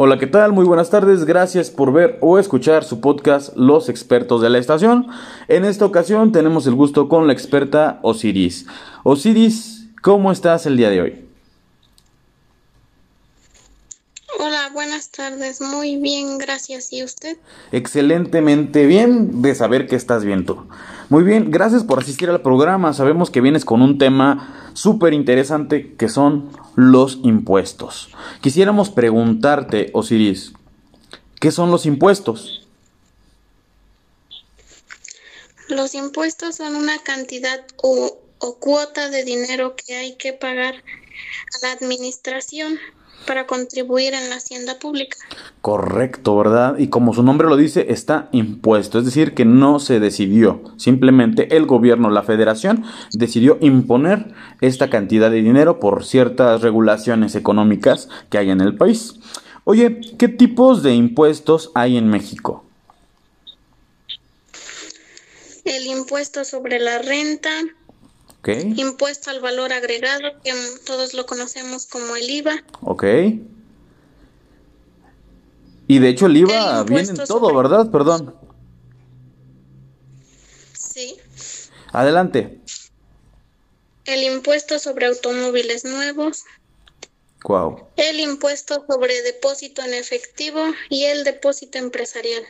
[0.00, 0.52] Hola, ¿qué tal?
[0.52, 1.24] Muy buenas tardes.
[1.24, 5.08] Gracias por ver o escuchar su podcast Los expertos de la estación.
[5.48, 8.66] En esta ocasión tenemos el gusto con la experta Osiris.
[9.02, 11.28] Osiris, ¿cómo estás el día de hoy?
[14.38, 15.60] Hola, buenas tardes.
[15.60, 16.92] Muy bien, gracias.
[16.92, 17.38] ¿Y usted?
[17.72, 20.68] Excelentemente bien de saber que estás bien tú.
[21.10, 22.92] Muy bien, gracias por asistir al programa.
[22.92, 28.10] Sabemos que vienes con un tema súper interesante que son los impuestos.
[28.42, 30.52] Quisiéramos preguntarte, Osiris,
[31.40, 32.68] ¿qué son los impuestos?
[35.68, 41.66] Los impuestos son una cantidad o, o cuota de dinero que hay que pagar a
[41.66, 42.78] la administración
[43.26, 45.16] para contribuir en la hacienda pública.
[45.60, 46.78] Correcto, ¿verdad?
[46.78, 51.56] Y como su nombre lo dice, está impuesto, es decir, que no se decidió, simplemente
[51.56, 58.38] el gobierno, la federación, decidió imponer esta cantidad de dinero por ciertas regulaciones económicas que
[58.38, 59.16] hay en el país.
[59.64, 62.64] Oye, ¿qué tipos de impuestos hay en México?
[65.64, 67.50] El impuesto sobre la renta,
[68.46, 70.54] Impuesto al valor agregado, que
[70.86, 72.64] todos lo conocemos como el IVA.
[72.80, 73.04] Ok.
[75.86, 77.90] Y de hecho el IVA viene en todo, ¿verdad?
[77.90, 78.34] Perdón.
[80.72, 81.16] Sí.
[81.92, 82.60] Adelante.
[84.04, 86.44] El impuesto sobre automóviles nuevos.
[87.44, 87.88] Wow.
[87.96, 92.44] El impuesto sobre depósito en efectivo y el depósito empresarial.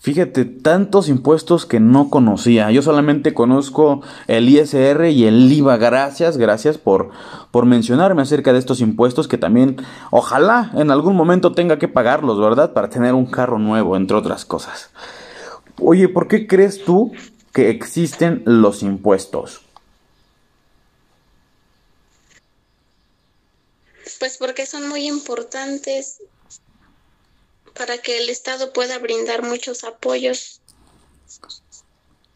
[0.00, 2.70] Fíjate, tantos impuestos que no conocía.
[2.70, 5.76] Yo solamente conozco el ISR y el IVA.
[5.76, 7.10] Gracias, gracias por,
[7.50, 9.76] por mencionarme acerca de estos impuestos que también,
[10.10, 12.72] ojalá en algún momento tenga que pagarlos, ¿verdad?
[12.72, 14.88] Para tener un carro nuevo, entre otras cosas.
[15.78, 17.12] Oye, ¿por qué crees tú
[17.52, 19.60] que existen los impuestos?
[24.18, 26.22] Pues porque son muy importantes
[27.80, 30.60] para que el Estado pueda brindar muchos apoyos.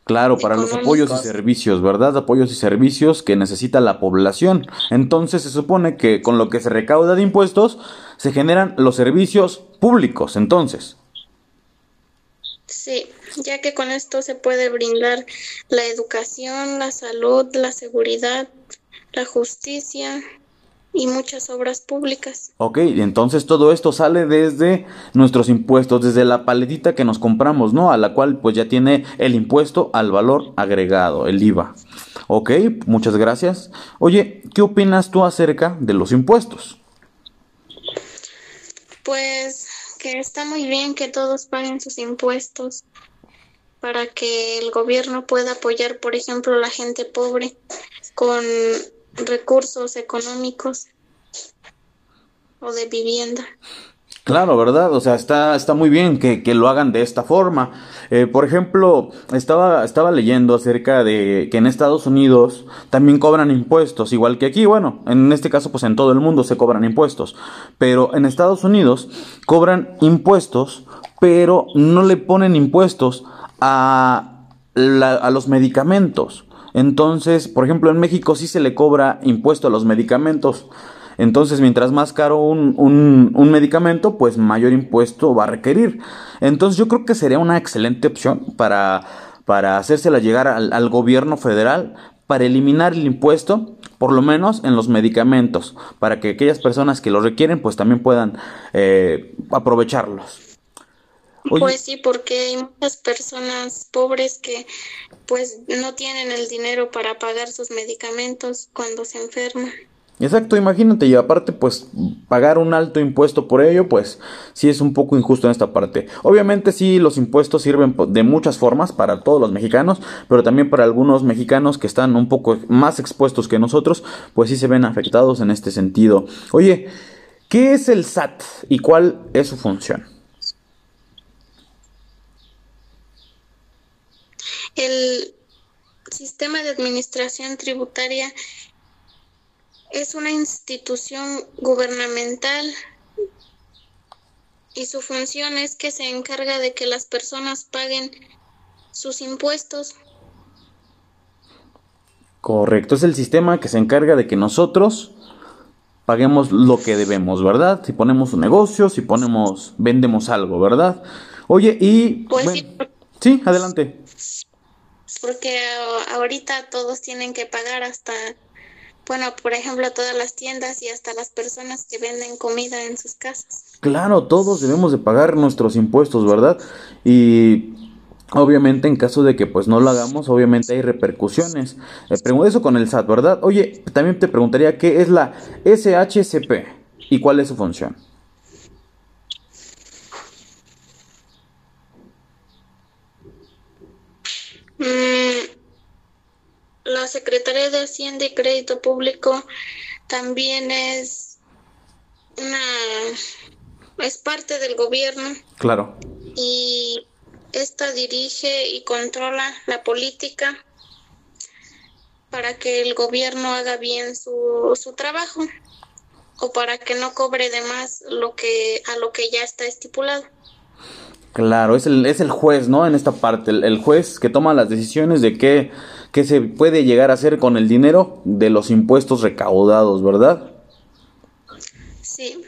[0.04, 2.16] Claro, para los apoyos y servicios, ¿verdad?
[2.16, 4.66] Apoyos y servicios que necesita la población.
[4.90, 7.76] Entonces se supone que con lo que se recauda de impuestos
[8.16, 10.96] se generan los servicios públicos, entonces.
[12.64, 13.06] Sí,
[13.36, 15.26] ya que con esto se puede brindar
[15.68, 18.48] la educación, la salud, la seguridad,
[19.12, 20.22] la justicia,
[20.94, 22.52] y muchas obras públicas.
[22.56, 27.90] Ok, entonces todo esto sale desde nuestros impuestos, desde la paletita que nos compramos, ¿no?
[27.90, 31.74] A la cual pues ya tiene el impuesto al valor agregado, el IVA.
[32.28, 32.52] Ok,
[32.86, 33.72] muchas gracias.
[33.98, 36.78] Oye, ¿qué opinas tú acerca de los impuestos?
[39.02, 39.66] Pues
[39.98, 42.84] que está muy bien que todos paguen sus impuestos
[43.80, 47.56] para que el gobierno pueda apoyar, por ejemplo, a la gente pobre
[48.14, 48.42] con
[49.16, 50.86] recursos económicos
[52.60, 53.44] o de vivienda.
[54.24, 54.90] Claro, ¿verdad?
[54.94, 57.72] O sea, está, está muy bien que, que lo hagan de esta forma.
[58.10, 64.14] Eh, por ejemplo, estaba, estaba leyendo acerca de que en Estados Unidos también cobran impuestos,
[64.14, 64.64] igual que aquí.
[64.64, 67.36] Bueno, en este caso, pues en todo el mundo se cobran impuestos.
[67.76, 69.10] Pero en Estados Unidos
[69.44, 70.84] cobran impuestos,
[71.20, 73.24] pero no le ponen impuestos
[73.60, 76.43] a, a los medicamentos.
[76.74, 80.66] Entonces, por ejemplo, en México sí se le cobra impuesto a los medicamentos.
[81.16, 86.00] Entonces, mientras más caro un, un, medicamento, pues mayor impuesto va a requerir.
[86.40, 89.02] Entonces, yo creo que sería una excelente opción para,
[89.44, 91.94] para hacérsela llegar al, gobierno federal
[92.26, 97.10] para eliminar el impuesto, por lo menos en los medicamentos, para que aquellas personas que
[97.10, 98.38] lo requieren, pues también puedan
[98.72, 100.43] eh, aprovecharlos.
[101.48, 104.66] Pues sí, porque hay muchas personas pobres que
[105.26, 109.70] pues no tienen el dinero para pagar sus medicamentos cuando se enferman.
[110.20, 111.88] Exacto, imagínate, y aparte, pues
[112.28, 114.20] pagar un alto impuesto por ello, pues
[114.52, 116.06] sí es un poco injusto en esta parte.
[116.22, 120.84] Obviamente sí, los impuestos sirven de muchas formas para todos los mexicanos, pero también para
[120.84, 124.04] algunos mexicanos que están un poco más expuestos que nosotros,
[124.34, 126.26] pues sí se ven afectados en este sentido.
[126.52, 126.86] Oye,
[127.48, 130.13] ¿qué es el SAT y cuál es su función?
[134.84, 135.34] El
[136.10, 138.30] sistema de administración tributaria
[139.90, 142.66] es una institución gubernamental
[144.74, 148.10] y su función es que se encarga de que las personas paguen
[148.92, 149.94] sus impuestos.
[152.42, 155.12] Correcto, es el sistema que se encarga de que nosotros
[156.04, 157.82] paguemos lo que debemos, ¿verdad?
[157.86, 161.02] Si ponemos un negocio, si ponemos, vendemos algo, ¿verdad?
[161.48, 162.26] Oye, y...
[162.28, 162.76] Pues sí.
[163.20, 164.04] sí, adelante.
[165.20, 165.58] Porque
[166.14, 168.12] ahorita todos tienen que pagar hasta,
[169.06, 173.14] bueno, por ejemplo, todas las tiendas y hasta las personas que venden comida en sus
[173.14, 173.64] casas.
[173.80, 176.58] Claro, todos debemos de pagar nuestros impuestos, ¿verdad?
[177.04, 177.74] Y
[178.32, 181.76] obviamente en caso de que pues no lo hagamos, obviamente hay repercusiones.
[182.10, 182.16] Eh,
[182.46, 183.38] eso con el SAT, ¿verdad?
[183.42, 185.34] Oye, también te preguntaría qué es la
[185.64, 186.66] SHCP
[187.10, 187.96] y cuál es su función.
[196.84, 199.44] La Secretaría de Hacienda y Crédito Público
[200.08, 201.38] también es
[202.36, 202.60] una
[203.98, 205.34] es parte del gobierno.
[205.58, 205.96] Claro.
[206.36, 207.06] Y
[207.52, 210.64] esta dirige y controla la política
[212.30, 215.46] para que el gobierno haga bien su, su trabajo
[216.40, 220.24] o para que no cobre de más lo que a lo que ya está estipulado.
[221.34, 222.86] Claro, es el, es el juez, ¿no?
[222.86, 225.72] En esta parte, el, juez que toma las decisiones de qué,
[226.12, 230.52] qué se puede llegar a hacer con el dinero de los impuestos recaudados, ¿verdad?
[232.02, 232.40] Sí.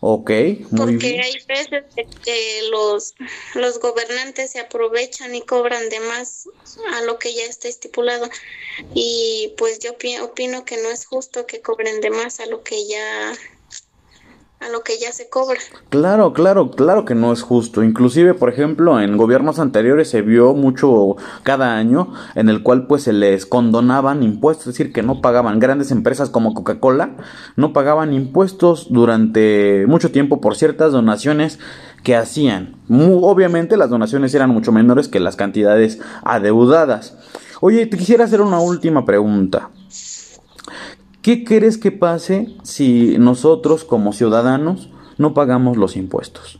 [0.00, 0.30] Ok,
[0.70, 1.84] muy Porque hay veces
[2.24, 3.14] que los,
[3.54, 6.48] los gobernantes se aprovechan y cobran de más
[6.92, 8.28] a lo que ya está estipulado.
[8.94, 12.84] Y pues yo opino que no es justo que cobren de más a lo que
[12.88, 13.32] ya
[14.70, 15.58] lo que ya se cobra.
[15.90, 17.82] Claro, claro, claro que no es justo.
[17.82, 23.02] Inclusive, por ejemplo, en gobiernos anteriores se vio mucho cada año en el cual pues
[23.02, 27.16] se les condonaban impuestos, es decir, que no pagaban grandes empresas como Coca-Cola,
[27.56, 31.58] no pagaban impuestos durante mucho tiempo por ciertas donaciones
[32.02, 32.76] que hacían.
[32.88, 37.16] obviamente las donaciones eran mucho menores que las cantidades adeudadas.
[37.60, 39.70] Oye, te quisiera hacer una última pregunta.
[41.24, 46.58] ¿Qué crees que pase si nosotros como ciudadanos no pagamos los impuestos?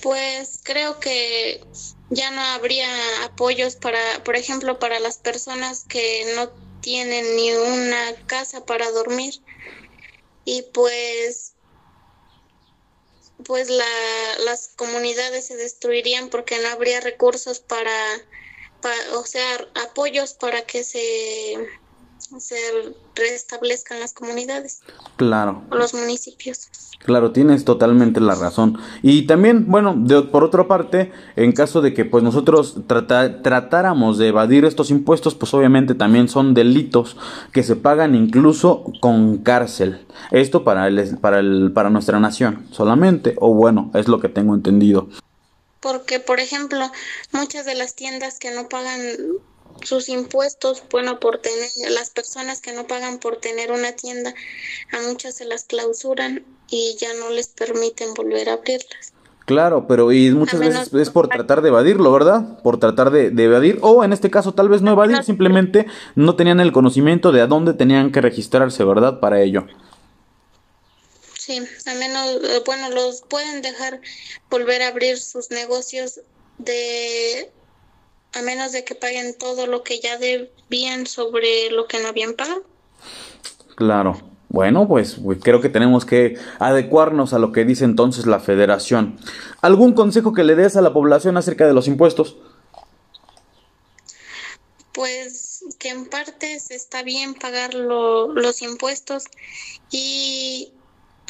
[0.00, 1.60] Pues creo que
[2.08, 2.86] ya no habría
[3.24, 6.50] apoyos para, por ejemplo, para las personas que no
[6.82, 9.34] tienen ni una casa para dormir
[10.44, 11.54] y pues
[13.44, 13.84] pues la,
[14.44, 17.90] las comunidades se destruirían porque no habría recursos para
[19.14, 21.56] o sea, apoyos para que se,
[22.38, 22.56] se
[23.14, 24.80] restablezcan las comunidades.
[25.16, 25.62] Claro.
[25.70, 26.68] O los municipios.
[27.04, 28.76] Claro, tienes totalmente la razón.
[29.02, 34.28] Y también, bueno, de, por otra parte, en caso de que pues nosotros tratáramos de
[34.28, 37.16] evadir estos impuestos, pues obviamente también son delitos
[37.52, 40.06] que se pagan incluso con cárcel.
[40.30, 44.54] Esto para el, para el, para nuestra nación solamente, o bueno, es lo que tengo
[44.54, 45.08] entendido
[45.80, 46.90] porque por ejemplo
[47.32, 49.00] muchas de las tiendas que no pagan
[49.82, 54.34] sus impuestos, bueno, por tener, las personas que no pagan por tener una tienda,
[54.92, 59.12] a muchas se las clausuran y ya no les permiten volver a abrirlas.
[59.46, 62.62] Claro, pero y muchas veces es por tratar de evadirlo, ¿verdad?
[62.62, 66.36] Por tratar de, de, evadir, o en este caso tal vez no evadir, simplemente no
[66.36, 69.18] tenían el conocimiento de a dónde tenían que registrarse, ¿verdad?
[69.18, 69.66] Para ello.
[71.50, 74.00] Sí, a menos, eh, bueno, los pueden dejar
[74.48, 76.20] volver a abrir sus negocios
[76.58, 77.50] de,
[78.32, 82.34] a menos de que paguen todo lo que ya debían sobre lo que no habían
[82.34, 82.62] pagado.
[83.74, 84.20] Claro.
[84.48, 89.18] Bueno, pues, pues creo que tenemos que adecuarnos a lo que dice entonces la federación.
[89.60, 92.36] ¿Algún consejo que le des a la población acerca de los impuestos?
[94.92, 99.24] Pues que en partes está bien pagar los impuestos
[99.90, 100.74] y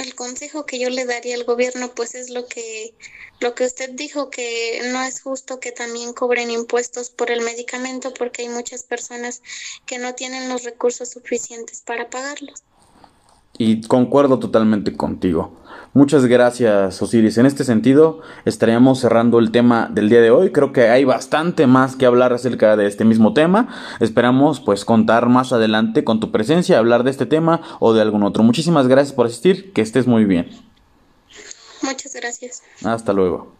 [0.01, 2.95] el consejo que yo le daría al gobierno pues es lo que
[3.41, 8.13] lo que usted dijo que no es justo que también cobren impuestos por el medicamento
[8.13, 9.43] porque hay muchas personas
[9.87, 12.63] que no tienen los recursos suficientes para pagarlos.
[13.57, 15.60] Y concuerdo totalmente contigo.
[15.93, 17.37] Muchas gracias, Osiris.
[17.39, 20.53] En este sentido, estaríamos cerrando el tema del día de hoy.
[20.53, 23.69] Creo que hay bastante más que hablar acerca de este mismo tema.
[23.99, 28.23] Esperamos pues contar más adelante con tu presencia, hablar de este tema o de algún
[28.23, 28.45] otro.
[28.45, 29.73] Muchísimas gracias por asistir.
[29.73, 30.49] Que estés muy bien.
[31.83, 32.63] Muchas gracias.
[32.85, 33.60] Hasta luego.